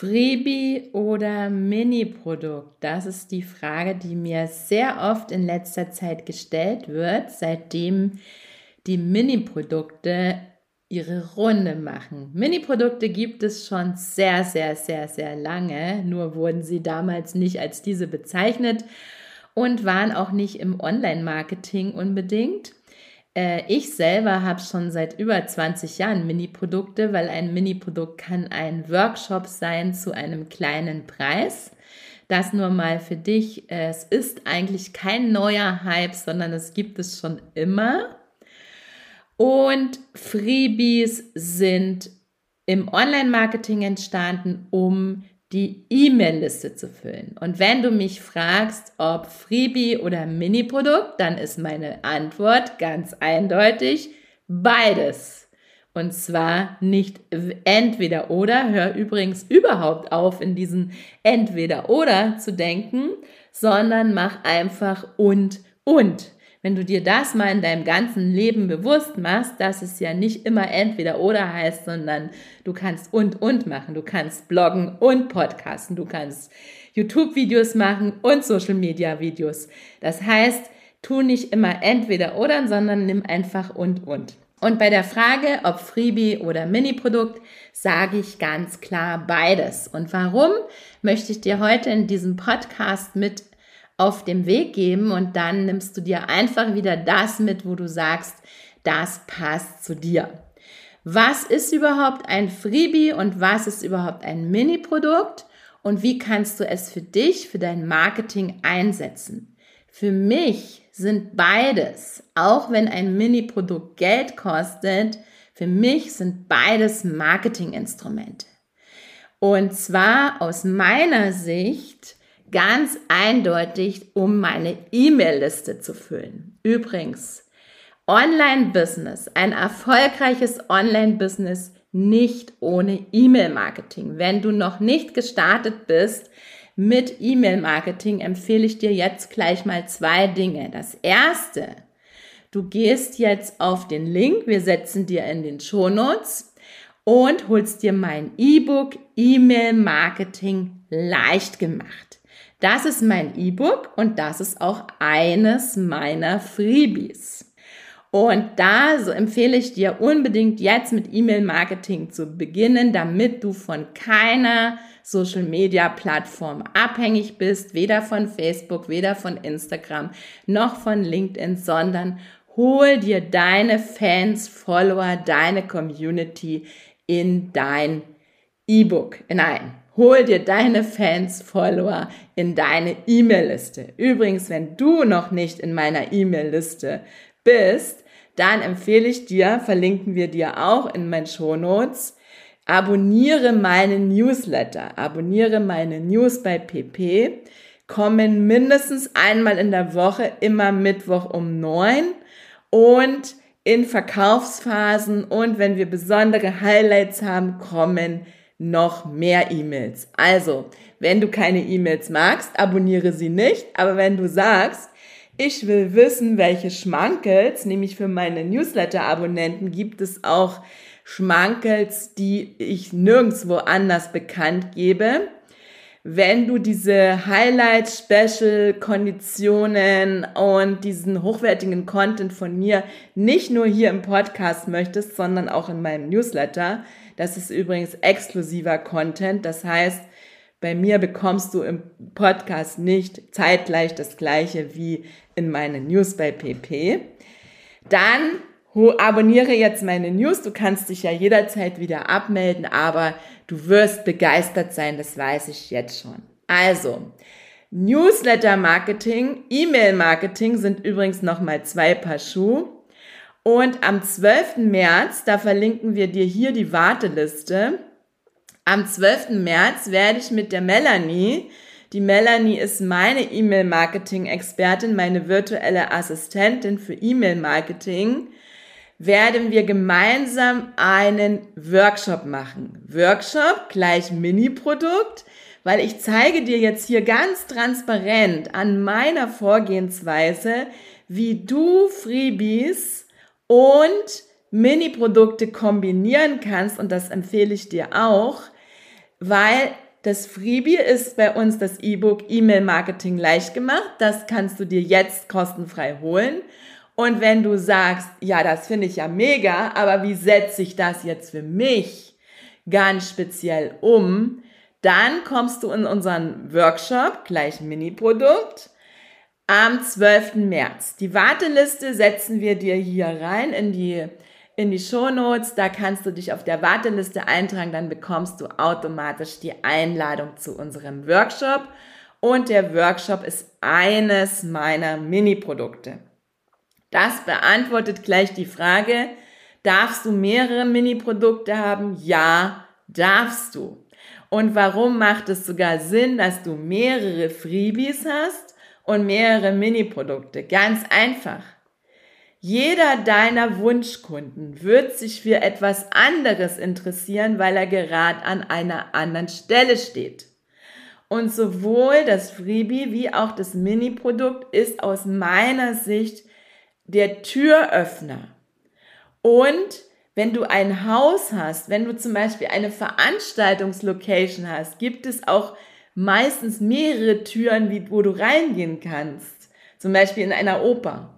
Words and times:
Freebie 0.00 0.88
oder 0.94 1.50
Mini-Produkt? 1.50 2.82
Das 2.82 3.04
ist 3.04 3.32
die 3.32 3.42
Frage, 3.42 3.94
die 3.94 4.16
mir 4.16 4.46
sehr 4.46 4.96
oft 4.98 5.30
in 5.30 5.44
letzter 5.44 5.90
Zeit 5.90 6.24
gestellt 6.24 6.88
wird, 6.88 7.30
seitdem 7.30 8.12
die 8.86 8.96
Mini-Produkte 8.96 10.40
ihre 10.88 11.34
Runde 11.34 11.76
machen. 11.76 12.30
Mini-Produkte 12.32 13.10
gibt 13.10 13.42
es 13.42 13.68
schon 13.68 13.94
sehr, 13.96 14.42
sehr, 14.44 14.74
sehr, 14.74 15.06
sehr 15.06 15.36
lange, 15.36 16.02
nur 16.02 16.34
wurden 16.34 16.62
sie 16.62 16.82
damals 16.82 17.34
nicht 17.34 17.60
als 17.60 17.82
diese 17.82 18.06
bezeichnet 18.06 18.86
und 19.52 19.84
waren 19.84 20.12
auch 20.12 20.32
nicht 20.32 20.60
im 20.60 20.80
Online-Marketing 20.80 21.92
unbedingt. 21.92 22.72
Äh, 23.36 23.64
ich 23.68 23.94
selber 23.94 24.42
habe 24.42 24.60
schon 24.60 24.90
seit 24.90 25.18
über 25.18 25.46
20 25.46 25.98
Jahren 25.98 26.26
Mini-Produkte, 26.26 27.12
weil 27.12 27.28
ein 27.28 27.54
Mini-Produkt 27.54 28.18
kann 28.18 28.48
ein 28.48 28.88
Workshop 28.88 29.46
sein 29.46 29.94
zu 29.94 30.12
einem 30.12 30.48
kleinen 30.48 31.06
Preis. 31.06 31.70
Das 32.28 32.52
nur 32.52 32.70
mal 32.70 33.00
für 33.00 33.16
dich. 33.16 33.70
Es 33.70 34.04
ist 34.04 34.46
eigentlich 34.46 34.92
kein 34.92 35.32
neuer 35.32 35.82
Hype, 35.82 36.14
sondern 36.14 36.52
es 36.52 36.74
gibt 36.74 36.98
es 36.98 37.18
schon 37.18 37.42
immer. 37.54 38.16
Und 39.36 39.98
Freebies 40.14 41.24
sind 41.34 42.10
im 42.66 42.88
Online-Marketing 42.88 43.82
entstanden, 43.82 44.68
um 44.70 45.24
die 45.52 45.84
E-Mail-Liste 45.90 46.76
zu 46.76 46.88
füllen. 46.88 47.34
Und 47.40 47.58
wenn 47.58 47.82
du 47.82 47.90
mich 47.90 48.20
fragst, 48.20 48.92
ob 48.98 49.26
Freebie 49.26 49.98
oder 49.98 50.26
Mini-Produkt, 50.26 51.18
dann 51.18 51.38
ist 51.38 51.58
meine 51.58 52.04
Antwort 52.04 52.78
ganz 52.78 53.14
eindeutig 53.18 54.10
beides. 54.46 55.48
Und 55.92 56.14
zwar 56.14 56.76
nicht 56.80 57.20
entweder 57.64 58.30
oder. 58.30 58.70
Hör 58.70 58.94
übrigens 58.94 59.42
überhaupt 59.48 60.12
auf, 60.12 60.40
in 60.40 60.54
diesen 60.54 60.92
entweder 61.24 61.90
oder 61.90 62.38
zu 62.38 62.52
denken, 62.52 63.10
sondern 63.50 64.14
mach 64.14 64.44
einfach 64.44 65.06
und 65.16 65.60
und. 65.82 66.30
Wenn 66.62 66.76
du 66.76 66.84
dir 66.84 67.02
das 67.02 67.34
mal 67.34 67.50
in 67.50 67.62
deinem 67.62 67.84
ganzen 67.84 68.34
Leben 68.34 68.68
bewusst 68.68 69.16
machst, 69.16 69.54
dass 69.58 69.80
es 69.80 69.98
ja 69.98 70.12
nicht 70.12 70.44
immer 70.44 70.70
entweder 70.70 71.18
oder 71.18 71.54
heißt, 71.54 71.86
sondern 71.86 72.28
du 72.64 72.74
kannst 72.74 73.14
und 73.14 73.40
und 73.40 73.66
machen. 73.66 73.94
Du 73.94 74.02
kannst 74.02 74.46
bloggen 74.46 74.96
und 75.00 75.28
podcasten. 75.28 75.96
Du 75.96 76.04
kannst 76.04 76.52
YouTube-Videos 76.92 77.74
machen 77.74 78.12
und 78.20 78.44
Social-Media-Videos. 78.44 79.68
Das 80.00 80.20
heißt, 80.20 80.64
tu 81.00 81.22
nicht 81.22 81.50
immer 81.54 81.82
entweder 81.82 82.36
oder, 82.36 82.68
sondern 82.68 83.06
nimm 83.06 83.22
einfach 83.26 83.74
und 83.74 84.06
und. 84.06 84.36
Und 84.60 84.78
bei 84.78 84.90
der 84.90 85.04
Frage, 85.04 85.60
ob 85.62 85.80
Freebie 85.80 86.38
oder 86.38 86.66
Mini-Produkt, 86.66 87.40
sage 87.72 88.18
ich 88.18 88.38
ganz 88.38 88.82
klar 88.82 89.24
beides. 89.26 89.88
Und 89.88 90.12
warum 90.12 90.50
möchte 91.00 91.32
ich 91.32 91.40
dir 91.40 91.58
heute 91.58 91.88
in 91.88 92.06
diesem 92.06 92.36
Podcast 92.36 93.16
mit 93.16 93.44
auf 94.00 94.24
dem 94.24 94.46
Weg 94.46 94.72
geben 94.72 95.12
und 95.12 95.36
dann 95.36 95.66
nimmst 95.66 95.94
du 95.94 96.00
dir 96.00 96.30
einfach 96.30 96.74
wieder 96.74 96.96
das 96.96 97.38
mit, 97.38 97.66
wo 97.66 97.74
du 97.74 97.86
sagst, 97.86 98.34
das 98.82 99.20
passt 99.26 99.84
zu 99.84 99.94
dir. 99.94 100.42
Was 101.04 101.44
ist 101.44 101.72
überhaupt 101.72 102.26
ein 102.26 102.48
Freebie 102.48 103.12
und 103.12 103.40
was 103.40 103.66
ist 103.66 103.82
überhaupt 103.82 104.24
ein 104.24 104.50
Mini-Produkt 104.50 105.44
und 105.82 106.02
wie 106.02 106.18
kannst 106.18 106.60
du 106.60 106.66
es 106.66 106.90
für 106.90 107.02
dich, 107.02 107.48
für 107.48 107.58
dein 107.58 107.86
Marketing 107.86 108.60
einsetzen? 108.62 109.56
Für 109.88 110.12
mich 110.12 110.82
sind 110.92 111.36
beides, 111.36 112.22
auch 112.34 112.70
wenn 112.70 112.88
ein 112.88 113.18
Mini-Produkt 113.18 113.98
Geld 113.98 114.36
kostet, 114.36 115.18
für 115.52 115.66
mich 115.66 116.14
sind 116.14 116.48
beides 116.48 117.04
Marketinginstrumente. 117.04 118.46
Und 119.40 119.74
zwar 119.74 120.40
aus 120.40 120.64
meiner 120.64 121.32
Sicht 121.32 122.16
ganz 122.50 122.98
eindeutig, 123.08 124.14
um 124.14 124.38
meine 124.38 124.78
E-Mail-Liste 124.92 125.80
zu 125.80 125.94
füllen. 125.94 126.58
Übrigens, 126.62 127.44
Online-Business, 128.06 129.28
ein 129.34 129.52
erfolgreiches 129.52 130.58
Online-Business 130.68 131.72
nicht 131.92 132.52
ohne 132.60 133.06
E-Mail-Marketing. 133.12 134.18
Wenn 134.18 134.42
du 134.42 134.52
noch 134.52 134.80
nicht 134.80 135.14
gestartet 135.14 135.86
bist 135.86 136.30
mit 136.76 137.16
E-Mail-Marketing, 137.20 138.20
empfehle 138.20 138.64
ich 138.64 138.78
dir 138.78 138.92
jetzt 138.92 139.30
gleich 139.30 139.64
mal 139.64 139.88
zwei 139.88 140.26
Dinge. 140.26 140.70
Das 140.70 140.94
erste, 141.02 141.76
du 142.50 142.68
gehst 142.68 143.18
jetzt 143.18 143.60
auf 143.60 143.88
den 143.88 144.06
Link, 144.06 144.46
wir 144.46 144.60
setzen 144.60 145.06
dir 145.06 145.24
in 145.24 145.42
den 145.42 145.60
Show 145.60 145.88
Notes 145.88 146.54
und 147.04 147.48
holst 147.48 147.82
dir 147.82 147.92
mein 147.92 148.32
E-Book 148.36 148.98
E-Mail-Marketing 149.16 150.84
leicht 150.90 151.58
gemacht. 151.58 152.19
Das 152.60 152.84
ist 152.84 153.02
mein 153.02 153.38
E-Book 153.38 153.92
und 153.96 154.18
das 154.18 154.40
ist 154.40 154.60
auch 154.60 154.86
eines 154.98 155.76
meiner 155.76 156.40
Freebies. 156.40 157.46
Und 158.10 158.50
da 158.56 158.96
empfehle 158.96 159.56
ich 159.56 159.72
dir 159.72 160.00
unbedingt 160.00 160.60
jetzt 160.60 160.92
mit 160.92 161.12
E-Mail-Marketing 161.12 162.10
zu 162.10 162.26
beginnen, 162.36 162.92
damit 162.92 163.44
du 163.44 163.52
von 163.52 163.94
keiner 163.94 164.78
Social-Media-Plattform 165.04 166.64
abhängig 166.74 167.38
bist, 167.38 167.72
weder 167.72 168.02
von 168.02 168.28
Facebook, 168.28 168.88
weder 168.88 169.14
von 169.14 169.36
Instagram, 169.38 170.10
noch 170.46 170.76
von 170.76 171.02
LinkedIn, 171.02 171.56
sondern 171.56 172.18
hol 172.56 172.98
dir 172.98 173.20
deine 173.20 173.78
Fans, 173.78 174.48
Follower, 174.48 175.16
deine 175.16 175.66
Community 175.66 176.66
in 177.06 177.52
dein 177.52 178.02
E-Book, 178.66 179.18
Nein, 179.28 179.72
Hol 180.00 180.24
dir 180.24 180.38
deine 180.38 180.82
Fans, 180.82 181.42
Follower 181.42 182.08
in 182.34 182.54
deine 182.54 182.96
E-Mail-Liste. 183.06 183.92
Übrigens, 183.98 184.48
wenn 184.48 184.78
du 184.78 185.04
noch 185.04 185.30
nicht 185.30 185.60
in 185.60 185.74
meiner 185.74 186.10
E-Mail-Liste 186.10 187.02
bist, 187.44 188.02
dann 188.34 188.62
empfehle 188.62 189.06
ich 189.06 189.26
dir, 189.26 189.60
verlinken 189.60 190.14
wir 190.14 190.28
dir 190.28 190.56
auch 190.56 190.94
in 190.94 191.10
meinen 191.10 191.26
Show 191.26 191.54
Notes, 191.54 192.16
abonniere 192.64 193.52
meinen 193.52 194.08
Newsletter, 194.08 194.96
abonniere 194.96 195.60
meine 195.60 196.00
News 196.00 196.42
bei 196.42 196.58
PP, 196.58 197.42
kommen 197.86 198.46
mindestens 198.46 199.10
einmal 199.14 199.58
in 199.58 199.70
der 199.70 199.92
Woche, 199.92 200.32
immer 200.40 200.72
Mittwoch 200.72 201.28
um 201.28 201.60
neun 201.60 202.14
und 202.70 203.36
in 203.64 203.84
Verkaufsphasen 203.84 205.24
und 205.24 205.58
wenn 205.58 205.76
wir 205.76 205.84
besondere 205.84 206.62
Highlights 206.62 207.20
haben, 207.20 207.58
kommen 207.58 208.24
noch 208.60 209.06
mehr 209.06 209.50
E-Mails. 209.50 210.08
Also, 210.16 210.66
wenn 210.98 211.20
du 211.20 211.28
keine 211.28 211.62
E-Mails 211.62 212.10
magst, 212.10 212.50
abonniere 212.60 213.12
sie 213.12 213.30
nicht. 213.30 213.66
Aber 213.74 213.96
wenn 213.96 214.18
du 214.18 214.28
sagst, 214.28 214.90
ich 215.38 215.66
will 215.66 215.94
wissen, 215.94 216.36
welche 216.36 216.70
Schmankels, 216.70 217.64
nämlich 217.64 217.96
für 217.96 218.06
meine 218.06 218.44
Newsletter-Abonnenten 218.44 219.70
gibt 219.70 220.02
es 220.02 220.22
auch 220.24 220.60
Schmankels, 221.04 222.14
die 222.14 222.54
ich 222.58 222.92
nirgendwo 222.92 223.56
anders 223.56 224.12
bekannt 224.12 224.74
gebe. 224.74 225.28
Wenn 226.02 226.46
du 226.46 226.58
diese 226.58 227.26
Highlights, 227.26 228.04
Special, 228.04 228.74
Konditionen 228.74 230.26
und 230.34 230.84
diesen 230.84 231.22
hochwertigen 231.22 231.86
Content 231.86 232.34
von 232.34 232.58
mir 232.58 232.84
nicht 233.14 233.50
nur 233.50 233.66
hier 233.66 233.88
im 233.88 234.02
Podcast 234.02 234.68
möchtest, 234.68 235.16
sondern 235.16 235.48
auch 235.48 235.70
in 235.70 235.80
meinem 235.80 236.10
Newsletter, 236.10 236.84
das 237.20 237.36
ist 237.36 237.50
übrigens 237.50 237.92
exklusiver 238.00 238.78
Content. 238.78 239.44
Das 239.44 239.62
heißt, 239.62 240.00
bei 240.58 240.74
mir 240.74 240.98
bekommst 240.98 241.52
du 241.52 241.60
im 241.60 241.82
Podcast 242.14 242.78
nicht 242.78 243.34
zeitgleich 243.34 243.94
das 243.94 244.16
gleiche 244.16 244.74
wie 244.74 245.04
in 245.34 245.50
meinen 245.50 245.86
News 245.86 246.16
bei 246.16 246.32
PP. 246.32 247.02
Dann 247.90 248.40
abonniere 248.96 249.52
jetzt 249.52 249.82
meine 249.82 250.10
News. 250.10 250.40
Du 250.40 250.50
kannst 250.50 250.88
dich 250.88 251.02
ja 251.02 251.10
jederzeit 251.10 251.78
wieder 251.78 252.08
abmelden, 252.08 252.64
aber 252.64 253.12
du 253.48 253.66
wirst 253.66 254.06
begeistert 254.06 254.72
sein, 254.72 254.96
das 254.96 255.18
weiß 255.18 255.48
ich 255.48 255.70
jetzt 255.70 256.00
schon. 256.00 256.22
Also, 256.46 257.12
Newsletter 257.70 258.56
Marketing, 258.56 259.44
E-Mail 259.50 259.92
Marketing 259.92 260.56
sind 260.56 260.86
übrigens 260.86 261.20
nochmal 261.20 261.64
zwei 261.64 261.94
Paar 261.94 262.18
Schuhe. 262.18 262.79
Und 263.42 263.82
am 263.82 264.02
12. 264.02 264.58
März, 264.58 265.24
da 265.24 265.38
verlinken 265.38 265.94
wir 265.94 266.08
dir 266.08 266.24
hier 266.24 266.52
die 266.52 266.72
Warteliste. 266.72 267.78
Am 268.66 268.86
12. 268.86 269.30
März 269.30 269.90
werde 269.90 270.18
ich 270.18 270.30
mit 270.30 270.52
der 270.52 270.60
Melanie, 270.60 271.50
die 271.92 272.00
Melanie 272.00 272.58
ist 272.58 272.80
meine 272.80 273.22
E-Mail-Marketing-Expertin, 273.22 274.94
meine 274.94 275.26
virtuelle 275.26 275.90
Assistentin 275.90 276.78
für 276.78 276.94
E-Mail-Marketing, 276.94 278.28
werden 278.98 279.50
wir 279.50 279.64
gemeinsam 279.64 280.72
einen 280.76 281.40
Workshop 281.56 282.26
machen. 282.26 282.84
Workshop 282.86 283.70
gleich 283.70 284.12
Mini-Produkt, 284.12 285.24
weil 285.64 285.80
ich 285.80 285.98
zeige 285.98 286.42
dir 286.42 286.58
jetzt 286.58 286.86
hier 286.86 287.02
ganz 287.02 287.46
transparent 287.46 288.54
an 288.54 288.82
meiner 288.82 289.26
Vorgehensweise, 289.26 290.66
wie 291.08 291.44
du 291.44 291.88
Freebies 291.88 293.06
und 293.50 294.22
Mini-Produkte 294.52 295.50
kombinieren 295.50 296.38
kannst 296.38 296.78
und 296.78 296.92
das 296.92 297.08
empfehle 297.08 297.52
ich 297.52 297.68
dir 297.68 297.88
auch, 297.92 298.42
weil 299.18 299.72
das 300.02 300.28
Freebie 300.28 300.76
ist 300.76 301.16
bei 301.16 301.34
uns 301.34 301.58
das 301.58 301.80
E-Book 301.80 302.30
E-Mail 302.30 302.60
Marketing 302.60 303.18
leicht 303.18 303.52
gemacht. 303.52 303.90
Das 303.98 304.28
kannst 304.28 304.60
du 304.60 304.66
dir 304.66 304.80
jetzt 304.80 305.28
kostenfrei 305.28 305.98
holen. 306.00 306.42
Und 306.94 307.20
wenn 307.20 307.42
du 307.42 307.58
sagst, 307.58 308.08
ja, 308.20 308.44
das 308.44 308.68
finde 308.68 308.86
ich 308.86 308.96
ja 308.96 309.08
mega, 309.08 309.72
aber 309.74 310.04
wie 310.04 310.14
setze 310.14 310.62
ich 310.62 310.76
das 310.76 311.02
jetzt 311.02 311.32
für 311.32 311.42
mich 311.42 312.16
ganz 312.70 313.10
speziell 313.10 313.74
um, 313.80 314.44
dann 314.80 315.24
kommst 315.24 315.64
du 315.64 315.72
in 315.72 315.86
unseren 315.86 316.52
Workshop, 316.54 317.24
gleich 317.24 317.60
Mini-Produkt, 317.60 318.69
am 319.50 319.82
12. 319.82 320.36
März. 320.36 320.94
Die 320.94 321.12
Warteliste 321.12 321.92
setzen 321.92 322.38
wir 322.38 322.54
dir 322.54 322.76
hier 322.76 323.20
rein 323.20 323.52
in 323.52 323.72
die 323.72 324.06
in 324.54 324.70
die 324.70 324.78
Shownotes, 324.78 325.54
da 325.54 325.68
kannst 325.68 326.06
du 326.06 326.12
dich 326.12 326.32
auf 326.32 326.44
der 326.44 326.62
Warteliste 326.62 327.26
eintragen, 327.26 327.72
dann 327.72 327.88
bekommst 327.88 328.40
du 328.40 328.46
automatisch 328.58 329.40
die 329.40 329.64
Einladung 329.64 330.36
zu 330.36 330.56
unserem 330.56 331.08
Workshop 331.08 331.62
und 332.20 332.48
der 332.48 332.74
Workshop 332.74 333.24
ist 333.24 333.50
eines 333.60 334.44
meiner 334.44 334.98
Mini-Produkte. 334.98 335.98
Das 336.92 337.24
beantwortet 337.24 338.04
gleich 338.04 338.34
die 338.34 338.46
Frage, 338.46 339.08
darfst 339.64 340.04
du 340.04 340.12
mehrere 340.12 340.64
Mini-Produkte 340.64 341.56
haben? 341.56 341.96
Ja, 342.00 342.66
darfst 342.86 343.56
du. 343.56 343.84
Und 344.28 344.54
warum 344.54 344.98
macht 344.98 345.28
es 345.28 345.44
sogar 345.44 345.80
Sinn, 345.80 346.18
dass 346.18 346.42
du 346.42 346.54
mehrere 346.54 347.30
Freebies 347.30 348.04
hast 348.06 348.50
und 348.84 349.06
mehrere 349.06 349.52
Mini-Produkte? 349.52 350.42
Ganz 350.42 350.84
einfach. 350.90 351.42
Jeder 352.40 352.96
deiner 353.04 353.58
Wunschkunden 353.58 354.62
wird 354.62 354.98
sich 354.98 355.20
für 355.20 355.42
etwas 355.42 355.92
anderes 355.92 356.56
interessieren, 356.56 357.38
weil 357.38 357.56
er 357.56 357.66
gerade 357.66 358.22
an 358.22 358.42
einer 358.42 358.94
anderen 358.94 359.28
Stelle 359.28 359.76
steht. 359.76 360.26
Und 361.08 361.32
sowohl 361.32 362.04
das 362.06 362.30
Freebie 362.30 362.92
wie 362.92 363.12
auch 363.12 363.32
das 363.32 363.52
Mini-Produkt 363.52 364.54
ist 364.54 364.82
aus 364.82 365.04
meiner 365.04 365.74
Sicht 365.74 366.24
der 366.84 367.22
Türöffner. 367.22 368.28
Und 369.20 369.84
wenn 370.14 370.32
du 370.32 370.44
ein 370.44 370.86
Haus 370.86 371.32
hast, 371.32 371.68
wenn 371.68 371.84
du 371.84 371.96
zum 371.96 372.14
Beispiel 372.14 372.46
eine 372.46 372.70
Veranstaltungslocation 372.70 374.48
hast, 374.48 374.78
gibt 374.78 375.04
es 375.04 375.26
auch 375.28 375.56
meistens 376.00 376.60
mehrere 376.60 377.24
Türen, 377.24 377.90
wo 377.90 378.00
du 378.00 378.10
reingehen 378.10 378.80
kannst. 378.80 379.50
Zum 379.78 379.92
Beispiel 379.92 380.24
in 380.24 380.32
einer 380.32 380.64
Oper. 380.64 381.10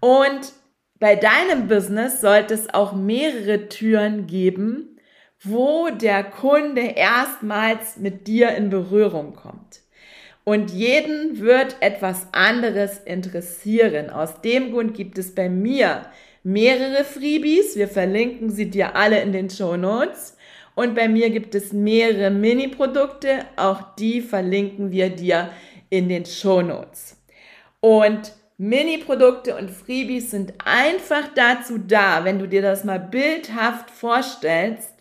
Und 0.00 0.52
bei 0.98 1.14
deinem 1.14 1.68
Business 1.68 2.22
sollte 2.22 2.54
es 2.54 2.72
auch 2.72 2.94
mehrere 2.94 3.68
Türen 3.68 4.26
geben, 4.26 4.98
wo 5.42 5.90
der 5.90 6.24
Kunde 6.24 6.80
erstmals 6.80 7.98
mit 7.98 8.26
dir 8.26 8.52
in 8.56 8.70
Berührung 8.70 9.34
kommt. 9.34 9.80
Und 10.42 10.70
jeden 10.70 11.40
wird 11.40 11.76
etwas 11.80 12.28
anderes 12.32 12.98
interessieren. 12.98 14.08
Aus 14.08 14.40
dem 14.40 14.72
Grund 14.72 14.94
gibt 14.94 15.18
es 15.18 15.34
bei 15.34 15.50
mir 15.50 16.06
mehrere 16.42 17.04
Freebies. 17.04 17.76
Wir 17.76 17.88
verlinken 17.88 18.48
sie 18.48 18.70
dir 18.70 18.96
alle 18.96 19.20
in 19.20 19.32
den 19.32 19.50
Show 19.50 19.76
Notes. 19.76 20.37
Und 20.78 20.94
bei 20.94 21.08
mir 21.08 21.30
gibt 21.30 21.56
es 21.56 21.72
mehrere 21.72 22.30
Mini-Produkte. 22.30 23.46
Auch 23.56 23.96
die 23.96 24.20
verlinken 24.20 24.92
wir 24.92 25.10
dir 25.10 25.50
in 25.90 26.08
den 26.08 26.24
Show 26.24 26.62
Notes. 26.62 27.16
Und 27.80 28.32
Mini-Produkte 28.58 29.56
und 29.56 29.72
Freebies 29.72 30.30
sind 30.30 30.54
einfach 30.64 31.30
dazu 31.34 31.78
da, 31.78 32.24
wenn 32.24 32.38
du 32.38 32.46
dir 32.46 32.62
das 32.62 32.84
mal 32.84 33.00
bildhaft 33.00 33.90
vorstellst, 33.90 34.94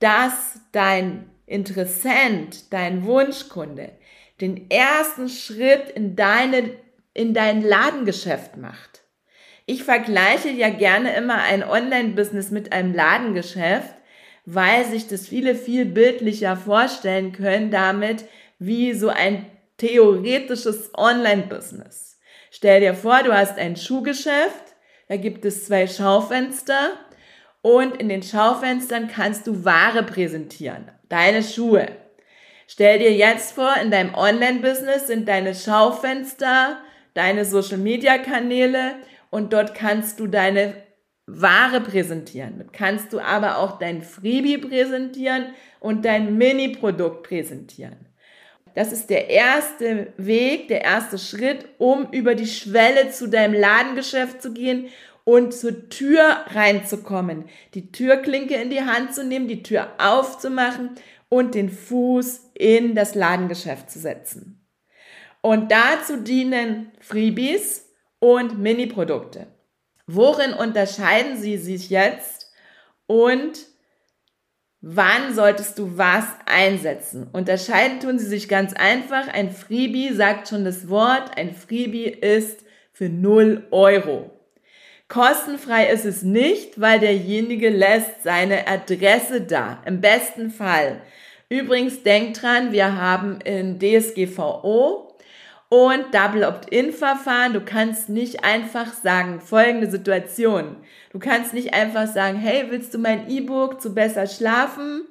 dass 0.00 0.58
dein 0.72 1.30
Interessent, 1.46 2.72
dein 2.72 3.04
Wunschkunde 3.04 3.92
den 4.40 4.68
ersten 4.72 5.28
Schritt 5.28 5.88
in 5.88 6.16
deine, 6.16 6.70
in 7.14 7.32
dein 7.32 7.62
Ladengeschäft 7.62 8.56
macht. 8.56 9.04
Ich 9.66 9.84
vergleiche 9.84 10.50
ja 10.50 10.68
gerne 10.68 11.14
immer 11.14 11.44
ein 11.44 11.62
Online-Business 11.62 12.50
mit 12.50 12.72
einem 12.72 12.92
Ladengeschäft, 12.92 13.94
weil 14.46 14.84
sich 14.84 15.08
das 15.08 15.28
viele 15.28 15.56
viel 15.56 15.84
bildlicher 15.84 16.56
vorstellen 16.56 17.32
können 17.32 17.70
damit, 17.70 18.24
wie 18.58 18.94
so 18.94 19.08
ein 19.08 19.44
theoretisches 19.76 20.90
Online-Business. 20.96 22.18
Stell 22.50 22.80
dir 22.80 22.94
vor, 22.94 23.22
du 23.22 23.34
hast 23.34 23.58
ein 23.58 23.76
Schuhgeschäft, 23.76 24.76
da 25.08 25.16
gibt 25.16 25.44
es 25.44 25.66
zwei 25.66 25.86
Schaufenster 25.86 26.92
und 27.60 27.96
in 27.96 28.08
den 28.08 28.22
Schaufenstern 28.22 29.08
kannst 29.08 29.46
du 29.46 29.64
Ware 29.64 30.04
präsentieren, 30.04 30.90
deine 31.08 31.42
Schuhe. 31.42 31.88
Stell 32.68 32.98
dir 32.98 33.12
jetzt 33.12 33.52
vor, 33.52 33.74
in 33.82 33.90
deinem 33.90 34.14
Online-Business 34.14 35.08
sind 35.08 35.28
deine 35.28 35.54
Schaufenster, 35.54 36.78
deine 37.14 37.44
Social-Media-Kanäle 37.44 38.96
und 39.30 39.52
dort 39.52 39.74
kannst 39.74 40.20
du 40.20 40.28
deine 40.28 40.85
Ware 41.26 41.80
präsentieren. 41.80 42.54
Dort 42.58 42.72
kannst 42.72 43.12
du 43.12 43.18
aber 43.18 43.58
auch 43.58 43.78
dein 43.78 44.02
Freebie 44.02 44.58
präsentieren 44.58 45.46
und 45.80 46.04
dein 46.04 46.38
Mini-Produkt 46.38 47.24
präsentieren. 47.24 48.06
Das 48.74 48.92
ist 48.92 49.08
der 49.08 49.30
erste 49.30 50.12
Weg, 50.18 50.68
der 50.68 50.84
erste 50.84 51.18
Schritt, 51.18 51.66
um 51.78 52.08
über 52.12 52.34
die 52.34 52.46
Schwelle 52.46 53.10
zu 53.10 53.26
deinem 53.26 53.54
Ladengeschäft 53.54 54.42
zu 54.42 54.52
gehen 54.52 54.88
und 55.24 55.54
zur 55.54 55.88
Tür 55.88 56.44
reinzukommen. 56.48 57.46
Die 57.74 57.90
Türklinke 57.90 58.54
in 58.54 58.70
die 58.70 58.82
Hand 58.82 59.14
zu 59.14 59.24
nehmen, 59.24 59.48
die 59.48 59.62
Tür 59.62 59.88
aufzumachen 59.98 60.90
und 61.28 61.54
den 61.54 61.70
Fuß 61.70 62.50
in 62.54 62.94
das 62.94 63.14
Ladengeschäft 63.14 63.90
zu 63.90 63.98
setzen. 63.98 64.64
Und 65.40 65.72
dazu 65.72 66.18
dienen 66.18 66.92
Freebies 67.00 67.88
und 68.20 68.58
Mini-Produkte. 68.58 69.46
Worin 70.06 70.52
unterscheiden 70.52 71.36
sie 71.36 71.58
sich 71.58 71.90
jetzt 71.90 72.52
und 73.06 73.66
Wann 74.88 75.34
solltest 75.34 75.80
du 75.80 75.98
was 75.98 76.26
einsetzen? 76.44 77.28
Unterscheiden 77.32 77.98
tun 77.98 78.20
sie 78.20 78.26
sich 78.26 78.48
ganz 78.48 78.72
einfach. 78.72 79.26
Ein 79.26 79.50
Freebie 79.50 80.12
sagt 80.12 80.48
schon 80.48 80.64
das 80.64 80.88
Wort. 80.88 81.36
Ein 81.36 81.54
Freebie 81.54 82.04
ist 82.04 82.60
für 82.92 83.08
0 83.08 83.66
Euro. 83.72 84.30
Kostenfrei 85.08 85.88
ist 85.88 86.04
es 86.04 86.22
nicht, 86.22 86.80
weil 86.80 87.00
derjenige 87.00 87.68
lässt 87.68 88.22
seine 88.22 88.68
Adresse 88.68 89.40
da. 89.40 89.82
Im 89.86 90.00
besten 90.00 90.50
Fall. 90.50 91.00
Übrigens, 91.48 92.04
denk 92.04 92.34
dran, 92.34 92.70
wir 92.70 93.00
haben 93.00 93.40
in 93.40 93.80
DSGVO 93.80 95.05
und 95.68 96.14
Double 96.14 96.44
Opt-in-Verfahren. 96.44 97.52
Du 97.52 97.60
kannst 97.60 98.08
nicht 98.08 98.44
einfach 98.44 98.92
sagen, 98.92 99.40
folgende 99.40 99.90
Situation. 99.90 100.76
Du 101.12 101.18
kannst 101.18 101.54
nicht 101.54 101.74
einfach 101.74 102.06
sagen, 102.06 102.38
hey, 102.38 102.66
willst 102.68 102.94
du 102.94 102.98
mein 102.98 103.28
E-Book 103.28 103.80
zu 103.80 103.94
besser 103.94 104.26
schlafen? 104.26 105.06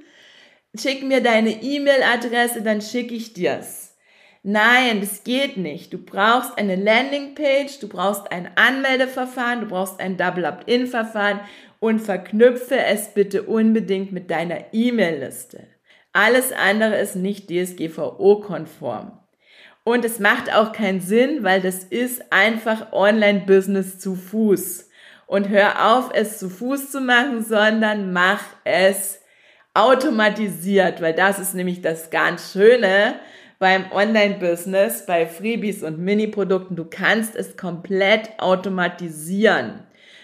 Schick 0.78 1.04
mir 1.04 1.22
deine 1.22 1.62
E-Mail-Adresse, 1.62 2.62
dann 2.62 2.82
schicke 2.82 3.16
ich 3.16 3.34
dir's. 3.34 3.96
Nein, 4.44 5.02
das 5.02 5.24
geht 5.24 5.58
nicht. 5.58 5.92
Du 5.92 5.98
brauchst 5.98 6.58
eine 6.58 6.76
Landingpage, 6.76 7.80
du 7.80 7.88
brauchst 7.88 8.32
ein 8.32 8.50
Anmeldeverfahren, 8.56 9.62
du 9.62 9.66
brauchst 9.66 10.00
ein 10.00 10.18
Double 10.18 10.46
Opt-in-Verfahren 10.46 11.40
und 11.80 12.00
verknüpfe 12.00 12.78
es 12.78 13.14
bitte 13.14 13.44
unbedingt 13.44 14.12
mit 14.12 14.30
deiner 14.30 14.72
E-Mail-Liste. 14.72 15.68
Alles 16.14 16.52
andere 16.52 16.96
ist 16.98 17.16
nicht 17.16 17.50
DSGVO-konform. 17.50 19.20
Und 19.86 20.04
es 20.04 20.18
macht 20.18 20.52
auch 20.52 20.72
keinen 20.72 21.00
Sinn, 21.00 21.44
weil 21.44 21.62
das 21.62 21.84
ist 21.84 22.34
einfach 22.34 22.92
Online-Business 22.92 24.00
zu 24.00 24.16
Fuß. 24.16 24.90
Und 25.28 25.50
hör 25.50 25.96
auf, 25.96 26.10
es 26.12 26.40
zu 26.40 26.50
Fuß 26.50 26.90
zu 26.90 27.02
machen, 27.02 27.44
sondern 27.44 28.12
mach 28.12 28.42
es 28.64 29.20
automatisiert, 29.76 31.02
weil 31.02 31.14
das 31.14 31.38
ist 31.38 31.54
nämlich 31.54 31.84
das 31.84 32.10
ganz 32.10 32.52
Schöne 32.52 33.20
beim 33.60 33.92
Online-Business, 33.92 35.06
bei 35.06 35.28
Freebies 35.28 35.84
und 35.84 36.00
Mini-Produkten. 36.00 36.76
Du 36.76 36.86
kannst 36.86 37.36
es 37.36 37.56
komplett 37.56 38.40
automatisieren. 38.40 39.84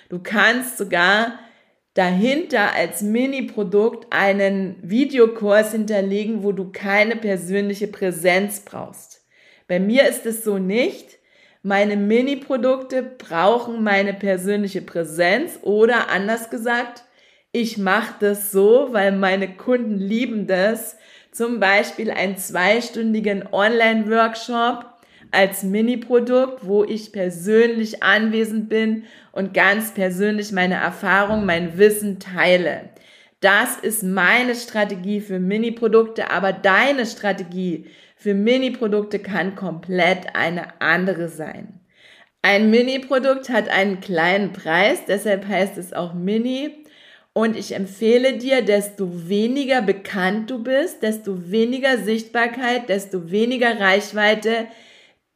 Du 0.09 0.17
kannst 0.17 0.79
sogar 0.79 1.37
dahinter 1.93 2.73
als 2.73 3.03
Mini-Produkt 3.03 4.07
einen 4.09 4.77
Videokurs 4.81 5.71
hinterlegen, 5.73 6.41
wo 6.41 6.51
du 6.51 6.71
keine 6.71 7.15
persönliche 7.15 7.87
Präsenz 7.87 8.61
brauchst. 8.61 9.20
Bei 9.71 9.79
mir 9.79 10.05
ist 10.09 10.25
es 10.25 10.43
so 10.43 10.57
nicht. 10.57 11.17
Meine 11.63 11.95
Mini-Produkte 11.95 13.03
brauchen 13.03 13.85
meine 13.85 14.13
persönliche 14.13 14.81
Präsenz 14.81 15.59
oder 15.61 16.09
anders 16.09 16.49
gesagt, 16.49 17.05
ich 17.53 17.77
mache 17.77 18.15
das 18.19 18.51
so, 18.51 18.89
weil 18.91 19.13
meine 19.13 19.55
Kunden 19.55 19.97
lieben 19.97 20.45
das. 20.45 20.97
Zum 21.31 21.61
Beispiel 21.61 22.11
einen 22.11 22.35
zweistündigen 22.35 23.47
Online-Workshop 23.49 24.87
als 25.31 25.63
Mini-Produkt, 25.63 26.67
wo 26.67 26.83
ich 26.83 27.13
persönlich 27.13 28.03
anwesend 28.03 28.67
bin 28.67 29.05
und 29.31 29.53
ganz 29.53 29.93
persönlich 29.93 30.51
meine 30.51 30.75
Erfahrung, 30.75 31.45
mein 31.45 31.77
Wissen 31.77 32.19
teile. 32.19 32.89
Das 33.41 33.77
ist 33.77 34.03
meine 34.03 34.55
Strategie 34.55 35.19
für 35.19 35.39
Mini-Produkte, 35.39 36.29
aber 36.29 36.53
deine 36.53 37.07
Strategie 37.07 37.87
für 38.15 38.35
Mini-Produkte 38.35 39.17
kann 39.17 39.55
komplett 39.55 40.35
eine 40.35 40.79
andere 40.79 41.27
sein. 41.27 41.79
Ein 42.43 42.69
Mini-Produkt 42.69 43.49
hat 43.49 43.67
einen 43.67 43.99
kleinen 43.99 44.53
Preis, 44.53 45.05
deshalb 45.07 45.47
heißt 45.47 45.77
es 45.79 45.91
auch 45.91 46.13
Mini. 46.13 46.85
Und 47.33 47.57
ich 47.57 47.73
empfehle 47.73 48.37
dir, 48.37 48.61
desto 48.61 49.27
weniger 49.27 49.81
bekannt 49.81 50.51
du 50.51 50.61
bist, 50.63 51.01
desto 51.01 51.49
weniger 51.49 51.97
Sichtbarkeit, 51.97 52.89
desto 52.89 53.31
weniger 53.31 53.79
Reichweite, 53.79 54.67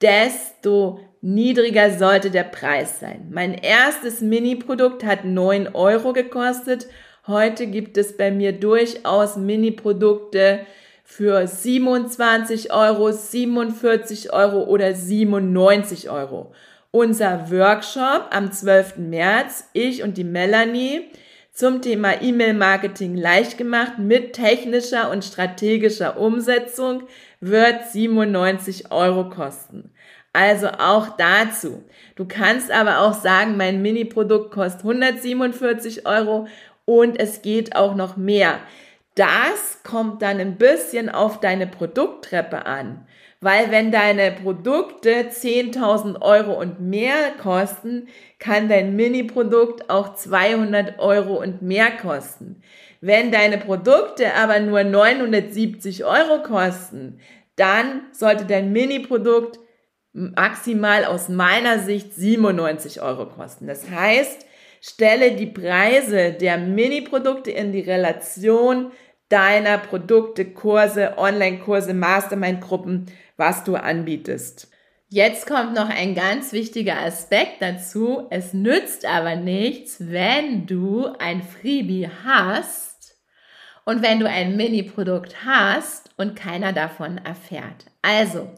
desto 0.02 1.00
niedriger 1.22 1.98
sollte 1.98 2.30
der 2.30 2.44
Preis 2.44 3.00
sein. 3.00 3.30
Mein 3.32 3.56
erstes 3.56 4.22
Mini-Produkt 4.22 5.04
hat 5.04 5.26
9 5.26 5.70
Euro 5.74 6.14
gekostet. 6.14 6.88
Heute 7.28 7.66
gibt 7.66 7.98
es 7.98 8.16
bei 8.16 8.30
mir 8.30 8.52
durchaus 8.52 9.36
Mini-Produkte 9.36 10.60
für 11.04 11.48
27 11.48 12.72
Euro, 12.72 13.12
47 13.12 14.32
Euro 14.32 14.66
oder 14.66 14.94
97 14.94 16.12
Euro. 16.12 16.54
Unser 16.92 17.50
Workshop 17.50 18.28
am 18.30 18.52
12. 18.52 18.98
März, 18.98 19.70
ich 19.74 20.04
und 20.04 20.18
die 20.18 20.24
Melanie, 20.24 21.10
zum 21.52 21.82
Thema 21.82 22.22
E-Mail-Marketing 22.22 23.16
leicht 23.16 23.58
gemacht 23.58 23.98
mit 23.98 24.34
technischer 24.34 25.10
und 25.10 25.26
strategischer 25.26 26.20
Umsetzung 26.20 27.04
wird 27.40 27.88
97 27.88 28.92
Euro 28.92 29.30
kosten. 29.32 29.90
Also 30.32 30.68
auch 30.68 31.16
dazu. 31.18 31.86
Du 32.16 32.26
kannst 32.28 32.70
aber 32.70 33.00
auch 33.00 33.14
sagen, 33.14 33.58
mein 33.58 33.82
Mini-Produkt 33.82 34.52
kostet 34.52 34.84
147 34.84 36.06
Euro 36.06 36.48
und 36.86 37.20
es 37.20 37.42
geht 37.42 37.76
auch 37.76 37.96
noch 37.96 38.18
mehr. 38.18 38.60
Das 39.16 39.82
kommt 39.84 40.22
dann 40.22 40.40
ein 40.40 40.58
bisschen 40.58 41.10
auf 41.10 41.40
deine 41.40 41.68
Produkttreppe 41.68 42.66
an. 42.66 43.08
Weil 43.42 43.70
wenn 43.70 43.92
deine 43.92 44.32
Produkte 44.32 45.10
10.000 45.30 46.22
Euro 46.22 46.54
und 46.54 46.80
mehr 46.80 47.32
kosten, 47.42 48.08
kann 48.40 48.70
dein 48.70 48.96
Mini-Produkt 48.96 49.90
auch 49.90 50.16
200 50.16 51.00
Euro 51.00 51.42
und 51.42 51.62
mehr 51.62 51.92
kosten. 51.92 52.62
Wenn 53.02 53.32
deine 53.32 53.58
Produkte 53.58 54.34
aber 54.34 54.60
nur 54.60 54.84
970 54.84 56.06
Euro 56.06 56.42
kosten, 56.42 57.20
dann 57.56 58.02
sollte 58.12 58.46
dein 58.46 58.72
Mini-Produkt 58.72 59.60
maximal 60.12 61.06
aus 61.06 61.30
meiner 61.30 61.80
Sicht 61.80 62.16
97 62.16 63.02
Euro 63.02 63.28
kosten. 63.28 63.68
Das 63.68 63.90
heißt, 63.90 64.46
stelle 64.88 65.32
die 65.36 65.48
Preise 65.48 66.34
der 66.34 66.60
Mini-Produkte 66.60 67.50
in 67.50 67.72
die 67.72 67.82
Relation 67.82 68.92
deiner 69.30 69.80
Produkte, 69.80 70.46
Kurse, 70.46 71.18
Online-Kurse, 71.18 71.96
Mastermind-Gruppen, 71.96 73.08
was 73.36 73.64
du 73.64 73.76
anbietest. 73.76 74.70
Jetzt 75.10 75.48
kommt 75.48 75.74
noch 75.74 75.90
ein 75.90 76.14
ganz 76.14 76.54
wichtiger 76.54 77.02
Aspekt 77.02 77.62
dazu. 77.62 78.28
Es 78.30 78.54
nützt 78.54 79.06
aber 79.06 79.36
nichts, 79.36 79.98
wenn 80.00 80.68
du 80.68 81.08
ein 81.18 81.42
Freebie 81.42 82.10
hast 82.24 83.18
und 83.86 84.04
wenn 84.04 84.20
du 84.20 84.30
ein 84.30 84.56
Mini-Produkt 84.56 85.46
hast 85.46 86.12
und 86.18 86.36
keiner 86.36 86.74
davon 86.74 87.18
erfährt. 87.18 87.86
Also, 88.04 88.52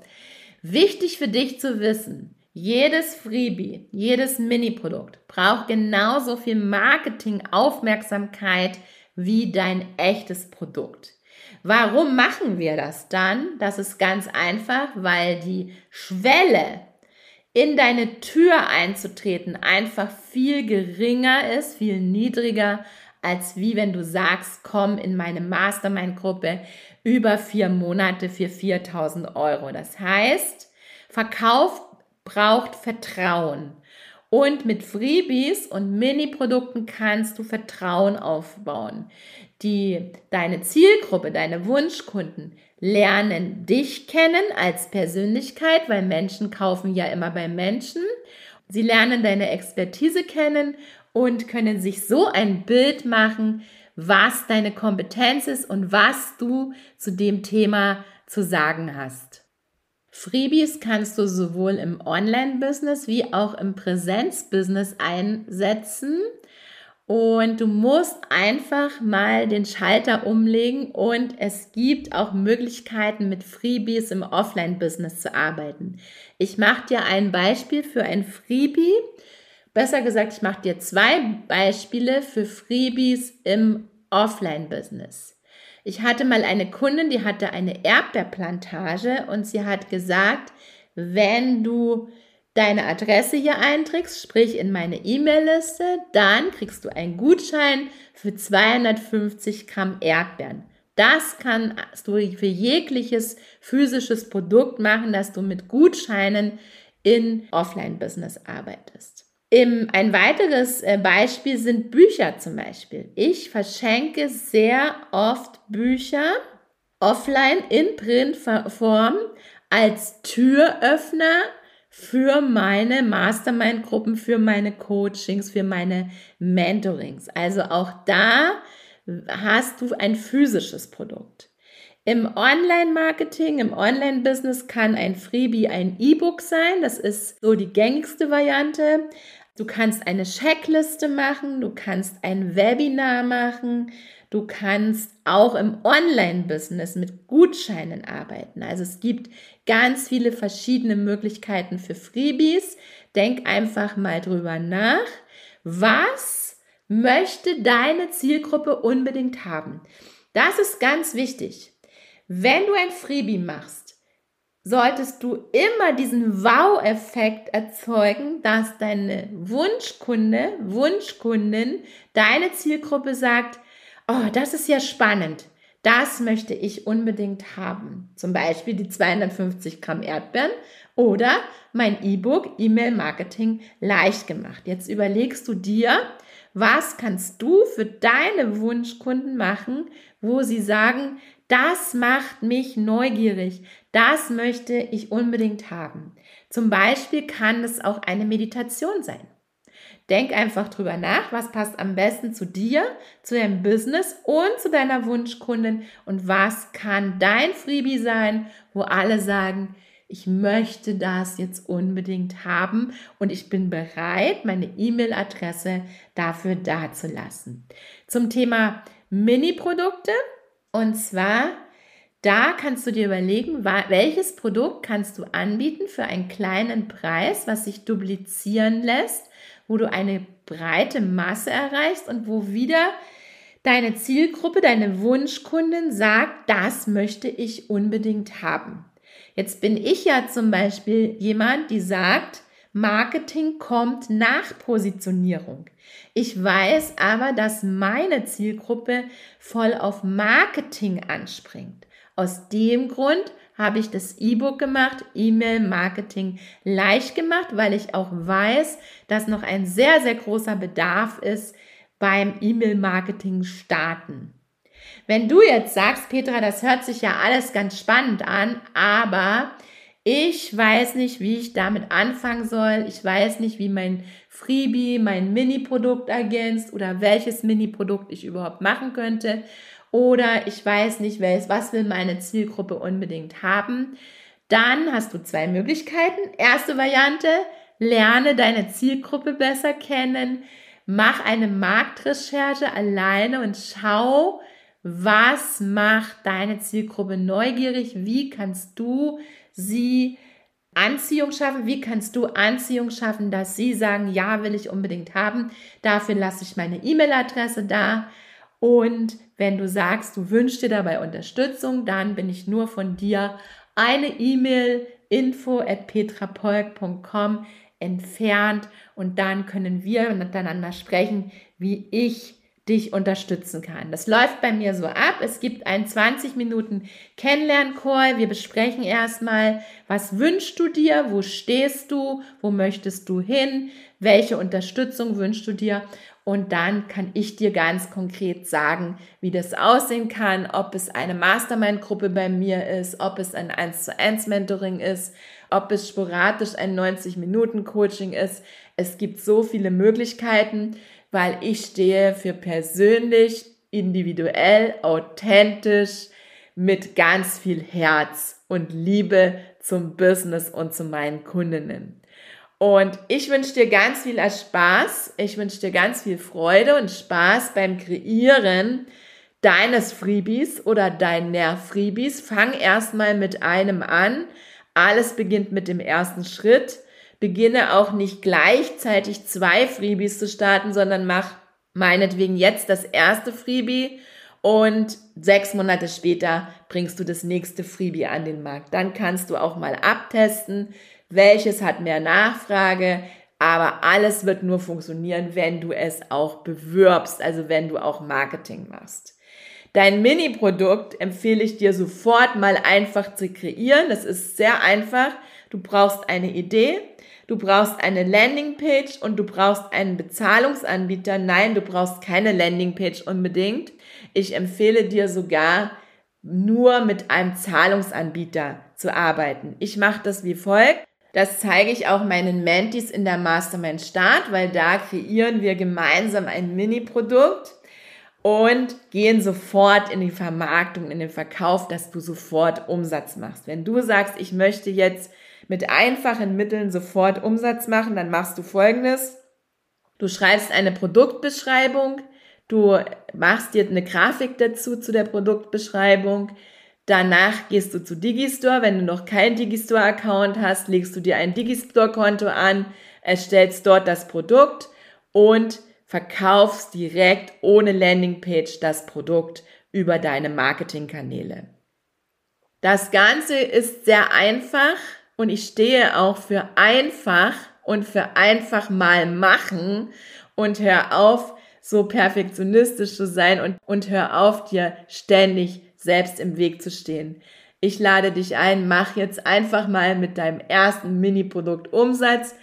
wichtig 0.61 1.17
für 1.17 1.29
dich 1.29 1.61
zu 1.61 1.79
wissen, 1.79 2.36
jedes 2.57 3.15
Freebie, 3.15 3.87
jedes 3.91 4.39
Mini-Produkt 4.39 5.27
braucht 5.27 5.67
genauso 5.67 6.37
viel 6.37 6.55
Marketing-Aufmerksamkeit 6.55 8.79
wie 9.15 9.51
dein 9.51 9.85
echtes 9.97 10.49
Produkt. 10.49 11.13
Warum 11.61 12.15
machen 12.15 12.57
wir 12.57 12.75
das 12.75 13.09
dann? 13.09 13.59
Das 13.59 13.77
ist 13.77 13.99
ganz 13.99 14.27
einfach, 14.27 14.87
weil 14.95 15.39
die 15.39 15.71
Schwelle 15.91 16.81
in 17.53 17.77
deine 17.77 18.21
Tür 18.21 18.67
einzutreten 18.67 19.55
einfach 19.55 20.09
viel 20.09 20.65
geringer 20.65 21.51
ist, 21.51 21.77
viel 21.77 21.99
niedriger, 21.99 22.83
als 23.21 23.55
wie 23.55 23.75
wenn 23.75 23.93
du 23.93 24.03
sagst, 24.03 24.63
komm 24.63 24.97
in 24.97 25.15
meine 25.15 25.41
Mastermind-Gruppe 25.41 26.61
über 27.03 27.37
vier 27.37 27.69
Monate 27.69 28.29
für 28.29 28.49
4000 28.49 29.35
Euro. 29.35 29.71
Das 29.71 29.99
heißt, 29.99 30.71
Verkauf 31.09 31.86
braucht 32.27 32.75
Vertrauen. 32.75 33.71
Und 34.29 34.65
mit 34.65 34.83
Freebies 34.83 35.67
und 35.67 35.97
Mini-Produkten 35.97 36.85
kannst 36.85 37.39
du 37.39 37.43
Vertrauen 37.43 38.17
aufbauen. 38.17 39.09
Die, 39.61 40.11
deine 40.29 40.61
Zielgruppe, 40.61 41.31
deine 41.31 41.65
Wunschkunden 41.65 42.57
lernen 42.79 43.65
dich 43.65 44.07
kennen 44.07 44.43
als 44.57 44.91
Persönlichkeit, 44.91 45.87
weil 45.87 46.01
Menschen 46.01 46.51
kaufen 46.51 46.93
ja 46.93 47.05
immer 47.05 47.31
bei 47.31 47.47
Menschen. 47.47 48.03
Sie 48.67 48.81
lernen 48.81 49.23
deine 49.23 49.49
Expertise 49.49 50.23
kennen 50.23 50.75
und 51.13 51.47
können 51.47 51.79
sich 51.79 52.05
so 52.05 52.27
ein 52.27 52.63
Bild 52.63 53.05
machen, 53.05 53.63
was 53.95 54.45
deine 54.47 54.71
Kompetenz 54.71 55.47
ist 55.47 55.67
und 55.67 55.93
was 55.93 56.35
du 56.37 56.73
zu 56.97 57.13
dem 57.13 57.41
Thema 57.41 58.03
zu 58.27 58.43
sagen 58.43 58.95
hast. 58.95 59.36
Freebies 60.19 60.79
kannst 60.79 61.19
du 61.19 61.27
sowohl 61.27 61.73
im 61.73 62.01
Online-Business 62.03 63.05
wie 63.05 63.33
auch 63.35 63.53
im 63.53 63.75
Präsenz-Business 63.75 64.95
einsetzen. 64.97 66.23
Und 67.05 67.61
du 67.61 67.67
musst 67.67 68.17
einfach 68.31 68.99
mal 68.99 69.47
den 69.47 69.63
Schalter 69.63 70.25
umlegen 70.25 70.89
und 70.89 71.35
es 71.39 71.71
gibt 71.71 72.15
auch 72.15 72.33
Möglichkeiten 72.33 73.29
mit 73.29 73.43
Freebies 73.43 74.09
im 74.09 74.23
Offline-Business 74.23 75.21
zu 75.21 75.35
arbeiten. 75.35 75.99
Ich 76.39 76.57
mache 76.57 76.87
dir 76.87 77.05
ein 77.05 77.31
Beispiel 77.31 77.83
für 77.83 78.01
ein 78.01 78.23
Freebie. 78.23 78.95
Besser 79.75 80.01
gesagt, 80.01 80.33
ich 80.33 80.41
mache 80.41 80.63
dir 80.63 80.79
zwei 80.79 81.19
Beispiele 81.47 82.23
für 82.23 82.45
Freebies 82.45 83.39
im 83.43 83.87
Offline-Business. 84.09 85.36
Ich 85.87 86.01
hatte 86.01 86.25
mal 86.25 86.43
eine 86.43 86.69
Kundin, 86.69 87.09
die 87.09 87.23
hatte 87.23 87.51
eine 87.51 87.85
Erdbeerplantage 87.85 89.25
und 89.31 89.47
sie 89.47 89.63
hat 89.63 89.89
gesagt, 89.89 90.51
wenn 90.95 91.63
du 91.63 92.09
deine 92.55 92.83
Adresse 92.83 93.37
hier 93.37 93.59
einträgst, 93.59 94.21
sprich 94.21 94.57
in 94.57 94.73
meine 94.73 95.05
E-Mail-Liste, 95.05 95.99
dann 96.11 96.51
kriegst 96.51 96.83
du 96.83 96.93
einen 96.93 97.15
Gutschein 97.15 97.87
für 98.13 98.35
250 98.35 99.65
Gramm 99.67 99.95
Erdbeeren. 100.01 100.63
Das 100.95 101.37
kannst 101.39 102.05
du 102.05 102.19
für 102.35 102.45
jegliches 102.45 103.37
physisches 103.61 104.29
Produkt 104.29 104.79
machen, 104.79 105.13
dass 105.13 105.31
du 105.31 105.41
mit 105.41 105.69
Gutscheinen 105.69 106.59
in 107.03 107.47
Offline-Business 107.51 108.41
arbeitest. 108.45 109.26
Im, 109.49 109.87
ein 109.93 110.11
weiteres 110.11 110.81
äh, 110.81 110.99
Beispiel 111.01 111.57
sind 111.57 111.89
Bücher 111.89 112.37
zum 112.37 112.57
Beispiel. 112.57 113.11
Ich 113.15 113.49
verschenke 113.49 114.27
sehr 114.27 114.95
oft 115.11 115.61
Bücher 115.69 116.33
offline 116.99 117.59
in 117.69 117.95
Printform 117.95 119.15
als 119.69 120.21
Türöffner 120.23 121.43
für 121.89 122.41
meine 122.41 123.03
Mastermind-Gruppen, 123.03 124.17
für 124.17 124.37
meine 124.37 124.71
Coachings, 124.71 125.51
für 125.51 125.63
meine 125.63 126.09
Mentorings. 126.39 127.29
Also 127.29 127.61
auch 127.61 127.91
da 128.05 128.61
hast 129.29 129.81
du 129.81 129.93
ein 129.97 130.15
physisches 130.15 130.91
Produkt. 130.91 131.49
Im 132.07 132.25
Online-Marketing, 132.37 133.59
im 133.59 133.73
Online-Business 133.73 134.67
kann 134.67 134.95
ein 134.95 135.15
Freebie 135.15 135.67
ein 135.67 135.97
E-Book 135.99 136.39
sein. 136.39 136.81
Das 136.81 136.97
ist 136.97 137.41
so 137.41 137.53
die 137.53 137.67
gängigste 137.67 138.29
Variante. 138.29 139.09
Du 139.57 139.65
kannst 139.65 140.05
eine 140.05 140.23
Checkliste 140.23 141.07
machen, 141.07 141.61
du 141.61 141.71
kannst 141.73 142.17
ein 142.21 142.55
Webinar 142.55 143.23
machen, 143.23 143.91
du 144.29 144.45
kannst 144.45 145.11
auch 145.23 145.55
im 145.55 145.79
Online-Business 145.83 146.95
mit 146.95 147.25
Gutscheinen 147.25 148.05
arbeiten. 148.05 148.61
Also 148.61 148.83
es 148.83 148.99
gibt 148.99 149.31
ganz 149.65 150.07
viele 150.07 150.31
verschiedene 150.31 150.95
Möglichkeiten 150.95 151.79
für 151.79 151.95
Freebies. 151.95 152.77
Denk 153.15 153.47
einfach 153.47 153.97
mal 153.97 154.21
drüber 154.21 154.59
nach, 154.59 155.07
Was 155.63 156.61
möchte 156.87 157.61
deine 157.61 158.11
Zielgruppe 158.11 158.79
unbedingt 158.81 159.43
haben? 159.43 159.81
Das 160.33 160.59
ist 160.59 160.79
ganz 160.79 161.15
wichtig. 161.15 161.73
Wenn 162.27 162.65
du 162.67 162.73
ein 162.73 162.91
Freebie 162.91 163.39
machst, 163.39 163.86
solltest 164.67 165.23
du 165.23 165.45
immer 165.53 165.93
diesen 165.93 166.43
Wow-Effekt 166.43 167.53
erzeugen, 167.53 168.41
dass 168.41 168.77
deine 168.77 169.29
Wunschkunde, 169.31 170.53
Wunschkundin, 170.59 171.83
deine 172.13 172.51
Zielgruppe 172.51 173.15
sagt, 173.15 173.59
oh, 174.09 174.29
das 174.33 174.53
ist 174.53 174.67
ja 174.67 174.79
spannend. 174.79 175.45
Das 175.83 176.19
möchte 176.19 176.53
ich 176.53 176.85
unbedingt 176.85 177.55
haben. 177.55 178.09
Zum 178.15 178.33
Beispiel 178.33 178.73
die 178.73 178.89
250 178.89 179.81
Gramm 179.81 180.03
Erdbeeren 180.03 180.51
oder 180.95 181.31
mein 181.71 182.03
E-Book 182.03 182.55
E-Mail 182.57 182.91
Marketing 182.91 183.61
leicht 183.79 184.27
gemacht. 184.27 184.63
Jetzt 184.65 184.89
überlegst 184.89 185.47
du 185.47 185.53
dir, 185.53 186.01
was 186.59 186.97
kannst 186.97 187.41
du 187.41 187.65
für 187.75 187.85
deine 187.85 188.59
Wunschkunden 188.59 189.37
machen, 189.37 189.89
wo 190.21 190.41
sie 190.41 190.61
sagen, 190.61 191.19
das 191.47 191.93
macht 191.93 192.41
mich 192.41 192.77
neugierig. 192.77 193.61
Das 193.91 194.29
möchte 194.29 194.73
ich 194.73 195.11
unbedingt 195.11 195.69
haben. 195.69 196.15
Zum 196.49 196.69
Beispiel 196.69 197.27
kann 197.27 197.63
es 197.63 197.83
auch 197.83 198.01
eine 198.01 198.25
Meditation 198.25 199.03
sein. 199.03 199.27
Denk 200.09 200.31
einfach 200.33 200.69
drüber 200.69 200.97
nach, 200.97 201.31
was 201.31 201.51
passt 201.51 201.79
am 201.79 201.95
besten 201.95 202.33
zu 202.33 202.45
dir, 202.45 202.85
zu 203.23 203.35
deinem 203.35 203.61
Business 203.61 204.15
und 204.23 204.59
zu 204.59 204.71
deiner 204.71 205.05
Wunschkundin 205.05 205.83
und 206.05 206.27
was 206.27 206.71
kann 206.71 207.19
dein 207.19 207.53
Freebie 207.53 207.99
sein, 207.99 208.47
wo 208.73 208.81
alle 208.81 209.19
sagen, 209.19 209.75
ich 210.07 210.25
möchte 210.25 210.95
das 210.95 211.37
jetzt 211.37 211.67
unbedingt 211.67 212.45
haben 212.45 212.93
und 213.19 213.31
ich 213.31 213.49
bin 213.49 213.69
bereit, 213.69 214.45
meine 214.45 214.69
E-Mail-Adresse 214.77 215.81
dafür 216.15 216.55
dazulassen. 216.55 217.65
Zum 218.07 218.29
Thema 218.29 218.83
Mini-Produkte 219.09 220.11
und 220.71 220.95
zwar, 220.95 221.49
da 222.21 222.53
kannst 222.53 222.87
du 222.87 222.91
dir 222.91 223.07
überlegen, 223.07 223.65
welches 223.65 224.35
Produkt 224.35 224.85
kannst 224.85 225.17
du 225.17 225.25
anbieten 225.33 225.87
für 225.87 226.03
einen 226.03 226.29
kleinen 226.29 226.87
Preis, 226.87 227.45
was 227.45 227.65
sich 227.65 227.83
duplizieren 227.83 228.83
lässt, 228.83 229.25
wo 229.67 229.77
du 229.77 229.91
eine 229.91 230.25
breite 230.45 231.01
Masse 231.01 231.51
erreichst 231.51 232.07
und 232.07 232.27
wo 232.27 232.47
wieder 232.47 232.91
deine 233.63 233.95
Zielgruppe, 233.95 234.61
deine 234.61 235.01
Wunschkundin 235.01 235.91
sagt, 235.91 236.49
das 236.49 236.87
möchte 236.87 237.27
ich 237.27 237.69
unbedingt 237.69 238.41
haben. 238.41 238.85
Jetzt 239.37 239.61
bin 239.61 239.77
ich 239.77 240.03
ja 240.03 240.27
zum 240.27 240.49
Beispiel 240.49 241.15
jemand, 241.19 241.69
die 241.69 241.79
sagt, 241.79 242.41
Marketing 242.73 243.59
kommt 243.59 244.09
nach 244.09 244.57
Positionierung. 244.57 245.67
Ich 246.15 246.43
weiß 246.43 246.95
aber, 246.97 247.33
dass 247.33 247.61
meine 247.61 248.25
Zielgruppe 248.25 249.03
voll 249.37 249.75
auf 249.75 250.03
Marketing 250.03 251.03
anspringt. 251.07 251.85
Aus 252.15 252.49
dem 252.49 252.87
Grund 252.87 253.31
habe 253.55 253.77
ich 253.77 253.91
das 253.91 254.17
E-Book 254.17 254.57
gemacht, 254.57 255.05
E-Mail 255.13 255.59
Marketing 255.59 256.39
leicht 256.63 257.13
gemacht, 257.13 257.49
weil 257.51 257.73
ich 257.73 257.93
auch 257.93 258.09
weiß, 258.11 258.79
dass 259.07 259.27
noch 259.27 259.43
ein 259.43 259.67
sehr, 259.67 260.01
sehr 260.01 260.15
großer 260.15 260.55
Bedarf 260.55 261.19
ist 261.19 261.55
beim 261.99 262.33
E-Mail 262.41 262.73
Marketing 262.73 263.43
starten. 263.43 264.33
Wenn 265.07 265.29
du 265.29 265.41
jetzt 265.41 265.73
sagst, 265.73 266.09
Petra, 266.09 266.41
das 266.41 266.61
hört 266.61 266.83
sich 266.83 267.01
ja 267.01 267.15
alles 267.23 267.53
ganz 267.53 267.79
spannend 267.79 268.27
an, 268.27 268.61
aber 268.73 269.51
ich 270.03 270.55
weiß 270.55 270.95
nicht, 270.95 271.19
wie 271.19 271.37
ich 271.37 271.53
damit 271.53 271.91
anfangen 271.91 272.47
soll. 272.47 272.85
Ich 272.87 273.03
weiß 273.03 273.39
nicht, 273.39 273.57
wie 273.57 273.69
mein 273.69 274.03
Freebie, 274.29 274.99
mein 274.99 275.33
Mini-Produkt 275.33 276.09
ergänzt 276.09 276.73
oder 276.73 277.01
welches 277.01 277.43
Mini-Produkt 277.43 278.11
ich 278.11 278.25
überhaupt 278.25 278.61
machen 278.61 278.93
könnte. 278.93 279.43
Oder 279.91 280.47
ich 280.47 280.65
weiß 280.65 280.99
nicht, 280.99 281.19
was 281.21 281.73
will 281.73 281.83
meine 281.83 282.19
Zielgruppe 282.19 282.75
unbedingt 282.75 283.43
haben. 283.43 283.97
Dann 284.49 284.93
hast 284.93 285.13
du 285.13 285.23
zwei 285.23 285.47
Möglichkeiten. 285.47 286.21
Erste 286.37 286.77
Variante, 286.77 287.27
lerne 287.79 288.35
deine 288.35 288.69
Zielgruppe 288.69 289.33
besser 289.33 289.73
kennen. 289.73 290.43
Mach 290.85 291.25
eine 291.25 291.47
Marktrecherche 291.47 292.73
alleine 292.73 293.41
und 293.41 293.57
schau, 293.57 294.39
was 294.83 295.59
macht 295.59 296.17
deine 296.23 296.59
Zielgruppe 296.59 297.17
neugierig? 297.17 297.93
Wie 297.95 298.29
kannst 298.29 298.77
du 298.79 299.19
sie 299.51 300.17
Anziehung 300.73 301.31
schaffen? 301.31 301.65
Wie 301.65 301.81
kannst 301.81 302.15
du 302.15 302.27
Anziehung 302.27 302.91
schaffen, 302.91 303.31
dass 303.31 303.55
sie 303.55 303.73
sagen, 303.73 304.11
ja, 304.11 304.43
will 304.43 304.53
ich 304.53 304.69
unbedingt 304.69 305.15
haben? 305.15 305.51
Dafür 305.81 306.15
lasse 306.15 306.43
ich 306.43 306.55
meine 306.55 306.83
E-Mail-Adresse 306.83 307.63
da. 307.63 308.09
Und 308.59 309.17
wenn 309.37 309.57
du 309.57 309.67
sagst, 309.67 310.17
du 310.17 310.29
wünschst 310.29 310.61
dir 310.61 310.69
dabei 310.69 310.99
Unterstützung, 310.99 311.85
dann 311.85 312.15
bin 312.15 312.29
ich 312.29 312.47
nur 312.47 312.67
von 312.67 312.95
dir 312.95 313.37
eine 313.75 314.19
E-Mail 314.19 314.87
info 315.09 315.59
at 315.59 315.87
petrapolk.com 315.87 317.45
entfernt 317.79 318.67
und 318.95 319.19
dann 319.19 319.45
können 319.45 319.83
wir 319.83 320.13
miteinander 320.15 320.71
sprechen, 320.71 321.31
wie 321.57 321.87
ich 321.91 322.35
dich 322.67 322.93
unterstützen 322.93 323.61
kann. 323.61 323.91
Das 323.91 324.07
läuft 324.07 324.41
bei 324.41 324.51
mir 324.51 324.73
so 324.73 324.85
ab. 324.85 325.15
Es 325.21 325.39
gibt 325.39 325.65
einen 325.67 325.87
20 325.87 326.35
Minuten 326.35 326.89
Kennenlern-Call. 327.15 328.17
Wir 328.17 328.27
besprechen 328.27 328.83
erstmal, 328.83 329.61
was 329.87 330.17
wünschst 330.17 330.59
du 330.59 330.69
dir, 330.69 331.07
wo 331.09 331.21
stehst 331.21 331.91
du, 331.91 332.21
wo 332.41 332.51
möchtest 332.51 333.09
du 333.09 333.21
hin, 333.21 333.69
welche 333.99 334.37
Unterstützung 334.37 335.17
wünschst 335.17 335.47
du 335.47 335.53
dir 335.53 335.83
und 336.27 336.51
dann 336.51 336.89
kann 336.89 337.11
ich 337.13 337.37
dir 337.37 337.51
ganz 337.51 337.89
konkret 337.89 338.49
sagen, 338.49 338.97
wie 339.21 339.31
das 339.31 339.53
aussehen 339.53 340.09
kann, 340.09 340.45
ob 340.45 340.75
es 340.75 340.89
eine 340.89 341.13
Mastermind-Gruppe 341.13 342.09
bei 342.09 342.27
mir 342.27 342.67
ist, 342.67 342.99
ob 342.99 343.17
es 343.17 343.33
ein 343.33 343.49
1 343.49 343.85
zu 343.85 343.97
1 343.97 344.27
Mentoring 344.27 344.81
ist, 344.81 345.15
ob 345.49 345.71
es 345.71 345.87
sporadisch 345.87 346.55
ein 346.57 346.77
90-Minuten-Coaching 346.77 348.11
ist. 348.11 348.43
Es 348.75 348.97
gibt 348.97 349.21
so 349.21 349.41
viele 349.41 349.71
Möglichkeiten 349.71 350.75
weil 351.11 351.37
ich 351.41 351.61
stehe 351.61 352.13
für 352.13 352.33
persönlich, 352.33 353.45
individuell, 353.71 354.75
authentisch, 354.81 356.07
mit 356.55 356.95
ganz 356.95 357.37
viel 357.37 357.61
Herz 357.61 358.43
und 358.47 358.73
Liebe 358.73 359.39
zum 359.59 359.95
Business 359.95 360.49
und 360.49 360.73
zu 360.73 360.85
meinen 360.85 361.23
Kundinnen. 361.23 362.01
Und 362.57 362.97
ich 363.07 363.29
wünsche 363.29 363.53
dir 363.53 363.69
ganz 363.69 364.01
viel 364.01 364.17
Spaß. 364.17 365.13
Ich 365.17 365.37
wünsche 365.37 365.59
dir 365.59 365.71
ganz 365.71 366.01
viel 366.01 366.17
Freude 366.17 366.75
und 366.75 366.89
Spaß 366.89 367.53
beim 367.53 367.77
Kreieren 367.77 368.87
deines 369.41 369.93
Freebies 369.93 370.65
oder 370.65 370.89
deiner 370.89 371.57
Freebies. 371.57 372.21
Fang 372.21 372.53
erstmal 372.53 373.13
mit 373.13 373.43
einem 373.43 373.83
an. 373.83 374.25
Alles 374.73 375.15
beginnt 375.15 375.51
mit 375.51 375.67
dem 375.67 375.79
ersten 375.79 376.25
Schritt 376.25 376.79
beginne 377.19 377.75
auch 377.75 377.91
nicht 377.91 378.21
gleichzeitig 378.21 379.25
zwei 379.25 379.67
Freebies 379.67 380.19
zu 380.19 380.27
starten, 380.27 380.73
sondern 380.73 381.05
mach 381.05 381.31
meinetwegen 381.73 382.37
jetzt 382.37 382.69
das 382.69 382.83
erste 382.83 383.31
Freebie 383.31 383.99
und 384.41 384.97
sechs 385.15 385.53
Monate 385.53 385.87
später 385.87 386.47
bringst 386.69 386.99
du 386.99 387.03
das 387.03 387.23
nächste 387.23 387.63
Freebie 387.63 388.05
an 388.05 388.25
den 388.25 388.43
Markt. 388.43 388.73
Dann 388.73 388.93
kannst 388.93 389.29
du 389.29 389.37
auch 389.37 389.57
mal 389.57 389.75
abtesten, 389.75 390.73
welches 391.09 391.61
hat 391.61 391.81
mehr 391.81 391.99
Nachfrage, 391.99 393.03
aber 393.39 393.83
alles 393.83 394.25
wird 394.25 394.43
nur 394.43 394.59
funktionieren, 394.59 395.35
wenn 395.35 395.61
du 395.61 395.71
es 395.71 395.99
auch 396.09 396.43
bewirbst, 396.43 397.21
also 397.21 397.49
wenn 397.49 397.69
du 397.69 397.77
auch 397.77 398.01
Marketing 398.01 398.67
machst. 398.69 399.15
Dein 399.73 400.01
Mini-Produkt 400.01 400.99
empfehle 400.99 401.43
ich 401.43 401.57
dir 401.57 401.73
sofort 401.73 402.35
mal 402.35 402.57
einfach 402.63 403.15
zu 403.15 403.29
kreieren. 403.29 403.89
Das 403.89 404.05
ist 404.05 404.37
sehr 404.37 404.63
einfach. 404.63 405.11
Du 405.49 405.59
brauchst 405.59 406.09
eine 406.09 406.31
Idee, 406.31 406.79
du 407.27 407.37
brauchst 407.37 407.81
eine 407.83 408.03
Landingpage 408.03 408.97
und 409.01 409.17
du 409.17 409.23
brauchst 409.23 409.71
einen 409.71 409.97
Bezahlungsanbieter. 409.97 411.17
Nein, 411.17 411.55
du 411.55 411.61
brauchst 411.61 412.01
keine 412.01 412.31
Landingpage 412.31 413.01
unbedingt. 413.03 413.71
Ich 414.13 414.35
empfehle 414.35 414.85
dir 414.85 415.09
sogar 415.09 415.71
nur 416.21 416.83
mit 416.85 417.09
einem 417.11 417.35
Zahlungsanbieter 417.35 418.59
zu 418.75 418.93
arbeiten. 418.93 419.55
Ich 419.59 419.77
mache 419.77 420.01
das 420.03 420.23
wie 420.23 420.35
folgt. 420.35 420.85
Das 421.13 421.39
zeige 421.39 421.71
ich 421.71 421.87
auch 421.87 422.03
meinen 422.03 422.43
Mentees 422.43 422.91
in 422.91 423.05
der 423.05 423.17
Mastermind 423.17 423.81
Start, 423.81 424.31
weil 424.31 424.49
da 424.49 424.77
kreieren 424.77 425.41
wir 425.41 425.55
gemeinsam 425.55 426.27
ein 426.27 426.55
Mini-Produkt 426.55 427.55
und 428.21 428.75
gehen 428.91 429.21
sofort 429.21 429.89
in 429.89 430.01
die 430.01 430.11
Vermarktung, 430.11 430.91
in 430.91 430.99
den 430.99 431.09
Verkauf, 431.09 431.69
dass 431.69 431.91
du 431.91 431.99
sofort 431.99 432.67
Umsatz 432.67 433.15
machst. 433.15 433.47
Wenn 433.47 433.63
du 433.63 433.81
sagst, 433.81 434.15
ich 434.17 434.33
möchte 434.33 434.69
jetzt 434.69 435.11
mit 435.47 435.69
einfachen 435.69 436.35
Mitteln 436.35 436.71
sofort 436.71 437.23
Umsatz 437.23 437.67
machen, 437.67 437.95
dann 437.95 438.09
machst 438.09 438.37
du 438.37 438.43
folgendes. 438.43 439.17
Du 439.97 440.07
schreibst 440.07 440.51
eine 440.51 440.71
Produktbeschreibung, 440.71 442.01
du 442.47 442.77
machst 443.13 443.53
dir 443.53 443.67
eine 443.67 443.83
Grafik 443.83 444.37
dazu 444.37 444.79
zu 444.79 444.91
der 444.91 445.05
Produktbeschreibung. 445.05 446.31
Danach 446.85 447.49
gehst 447.49 447.73
du 447.73 447.83
zu 447.83 447.95
Digistore. 447.95 448.61
Wenn 448.61 448.79
du 448.79 448.85
noch 448.85 449.05
kein 449.05 449.35
Digistore-Account 449.35 450.37
hast, 450.37 450.67
legst 450.67 450.95
du 450.95 451.01
dir 451.01 451.17
ein 451.17 451.33
Digistore-Konto 451.33 452.27
an, 452.27 452.65
erstellst 453.01 453.65
dort 453.65 453.87
das 453.87 454.07
Produkt 454.07 454.69
und 455.11 455.59
verkaufst 455.85 456.73
direkt 456.73 457.33
ohne 457.41 457.71
Landingpage 457.71 458.59
das 458.59 458.85
Produkt 458.85 459.43
über 459.71 459.99
deine 459.99 460.29
Marketingkanäle. 460.29 461.49
Das 462.61 462.91
Ganze 462.91 463.37
ist 463.37 463.85
sehr 463.85 464.13
einfach 464.13 464.77
und 465.17 465.29
ich 465.29 465.43
stehe 465.43 465.97
auch 465.97 466.17
für 466.17 466.47
einfach 466.55 467.33
und 467.63 467.83
für 467.83 468.15
einfach 468.15 468.69
mal 468.69 469.05
machen 469.05 469.89
und 470.35 470.59
hör 470.59 470.97
auf, 470.97 471.33
so 471.59 471.83
perfektionistisch 471.83 472.95
zu 472.95 473.05
sein 473.05 473.41
und, 473.41 473.57
und 473.65 473.89
hör 473.89 474.21
auf, 474.21 474.45
dir 474.45 474.77
ständig 474.87 475.61
selbst 475.75 476.17
im 476.19 476.37
Weg 476.37 476.61
zu 476.61 476.71
stehen. 476.71 477.21
Ich 477.59 477.79
lade 477.79 478.11
dich 478.11 478.37
ein, 478.37 478.69
mach 478.69 478.95
jetzt 478.95 479.25
einfach 479.27 479.67
mal 479.67 479.95
mit 479.95 480.17
deinem 480.17 480.39
ersten 480.39 481.01
Mini-Produkt 481.01 481.73
Umsatz 481.73 482.35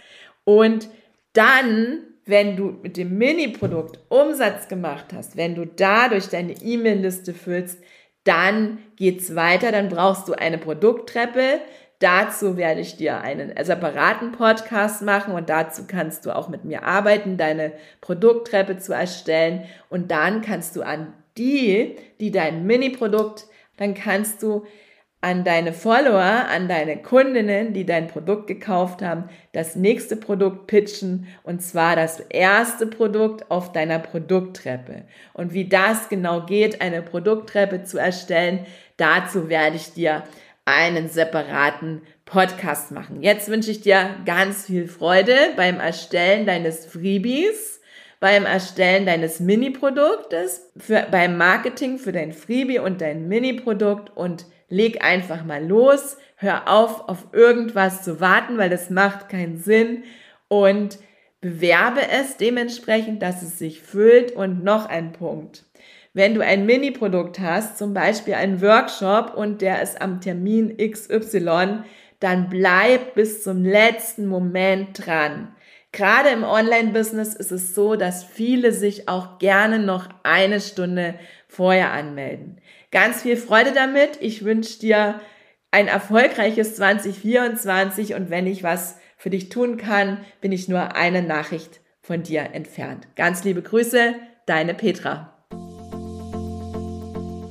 und 0.43 0.89
dann, 1.33 2.03
wenn 2.25 2.55
du 2.55 2.77
mit 2.83 2.97
dem 2.97 3.17
Mini-Produkt 3.17 3.99
Umsatz 4.09 4.67
gemacht 4.67 5.07
hast, 5.15 5.37
wenn 5.37 5.55
du 5.55 5.65
dadurch 5.65 6.27
deine 6.27 6.53
E-Mail-Liste 6.61 7.33
füllst, 7.33 7.79
dann 8.25 8.79
geht's 8.95 9.35
weiter, 9.35 9.71
dann 9.71 9.89
brauchst 9.89 10.27
du 10.27 10.33
eine 10.33 10.57
Produkttreppe. 10.57 11.61
Dazu 11.99 12.57
werde 12.57 12.81
ich 12.81 12.97
dir 12.97 13.21
einen 13.21 13.53
separaten 13.63 14.33
Podcast 14.33 15.01
machen 15.01 15.33
und 15.33 15.49
dazu 15.49 15.83
kannst 15.87 16.25
du 16.25 16.35
auch 16.35 16.49
mit 16.49 16.65
mir 16.65 16.83
arbeiten, 16.83 17.37
deine 17.37 17.71
Produkttreppe 18.01 18.77
zu 18.77 18.93
erstellen 18.93 19.63
und 19.89 20.11
dann 20.11 20.41
kannst 20.41 20.75
du 20.75 20.81
an 20.81 21.13
die, 21.37 21.95
die 22.19 22.31
dein 22.31 22.65
Mini-Produkt, 22.65 23.45
dann 23.77 23.93
kannst 23.93 24.43
du 24.43 24.65
an 25.25 25.43
deine 25.43 25.73
Follower, 25.73 26.21
an 26.21 26.67
deine 26.67 26.97
Kundinnen, 26.97 27.73
die 27.73 27.85
dein 27.85 28.07
Produkt 28.07 28.45
gekauft 28.45 29.01
haben, 29.01 29.23
das 29.53 29.75
nächste 29.75 30.17
Produkt 30.17 30.67
pitchen 30.67 31.27
und 31.41 31.63
zwar 31.63 31.95
das 31.95 32.19
erste 32.19 32.85
Produkt 32.85 33.49
auf 33.49 33.71
deiner 33.71 33.97
Produkttreppe. 33.97 35.05
Und 35.33 35.53
wie 35.53 35.67
das 35.67 36.09
genau 36.09 36.45
geht, 36.45 36.79
eine 36.79 37.01
Produkttreppe 37.01 37.83
zu 37.83 37.97
erstellen, 37.97 38.67
dazu 38.97 39.49
werde 39.49 39.77
ich 39.77 39.93
dir 39.93 40.23
einen 40.65 41.09
separaten 41.09 42.01
Podcast 42.25 42.91
machen. 42.91 43.21
Jetzt 43.21 43.49
wünsche 43.49 43.71
ich 43.71 43.81
dir 43.81 44.15
ganz 44.25 44.65
viel 44.65 44.87
Freude 44.87 45.35
beim 45.55 45.79
Erstellen 45.79 46.45
deines 46.45 46.87
Freebies, 46.87 47.79
beim 48.19 48.45
Erstellen 48.45 49.05
deines 49.05 49.39
Mini-Produktes, 49.39 50.71
beim 51.11 51.37
Marketing 51.37 51.99
für 51.99 52.11
dein 52.11 52.33
Freebie 52.33 52.79
und 52.79 53.01
dein 53.01 53.27
Mini-Produkt 53.27 54.15
und 54.17 54.47
leg 54.67 55.03
einfach 55.03 55.45
mal 55.45 55.63
los, 55.63 56.17
hör 56.37 56.67
auf, 56.67 57.07
auf 57.07 57.27
irgendwas 57.31 58.03
zu 58.03 58.19
warten, 58.19 58.57
weil 58.57 58.69
das 58.71 58.89
macht 58.89 59.29
keinen 59.29 59.57
Sinn 59.57 60.03
und 60.47 60.97
bewerbe 61.41 62.01
es 62.09 62.37
dementsprechend, 62.37 63.21
dass 63.21 63.43
es 63.43 63.59
sich 63.59 63.81
füllt 63.83 64.31
und 64.31 64.63
noch 64.63 64.87
ein 64.87 65.11
Punkt. 65.11 65.65
Wenn 66.15 66.33
du 66.33 66.39
ein 66.39 66.65
Mini-Produkt 66.65 67.39
hast, 67.39 67.77
zum 67.77 67.93
Beispiel 67.93 68.35
einen 68.35 68.61
Workshop 68.61 69.33
und 69.35 69.61
der 69.61 69.81
ist 69.81 70.01
am 70.01 70.21
Termin 70.21 70.77
XY, 70.77 71.83
dann 72.21 72.47
bleib 72.49 73.15
bis 73.15 73.43
zum 73.43 73.65
letzten 73.65 74.25
Moment 74.25 75.05
dran. 75.05 75.53
Gerade 75.91 76.29
im 76.29 76.45
Online-Business 76.45 77.35
ist 77.35 77.51
es 77.51 77.75
so, 77.75 77.97
dass 77.97 78.23
viele 78.23 78.71
sich 78.71 79.09
auch 79.09 79.39
gerne 79.39 79.77
noch 79.77 80.07
eine 80.23 80.61
Stunde 80.61 81.15
vorher 81.49 81.91
anmelden. 81.91 82.61
Ganz 82.91 83.23
viel 83.23 83.35
Freude 83.35 83.73
damit. 83.73 84.11
Ich 84.21 84.45
wünsche 84.45 84.79
dir 84.79 85.19
ein 85.71 85.89
erfolgreiches 85.89 86.77
2024 86.77 88.13
und 88.13 88.29
wenn 88.29 88.47
ich 88.47 88.63
was 88.63 88.97
für 89.17 89.31
dich 89.31 89.49
tun 89.49 89.75
kann, 89.75 90.19
bin 90.39 90.53
ich 90.53 90.69
nur 90.69 90.95
eine 90.95 91.23
Nachricht 91.23 91.81
von 91.99 92.23
dir 92.23 92.51
entfernt. 92.53 93.05
Ganz 93.17 93.43
liebe 93.43 93.61
Grüße, 93.61 94.15
deine 94.45 94.75
Petra. 94.75 95.34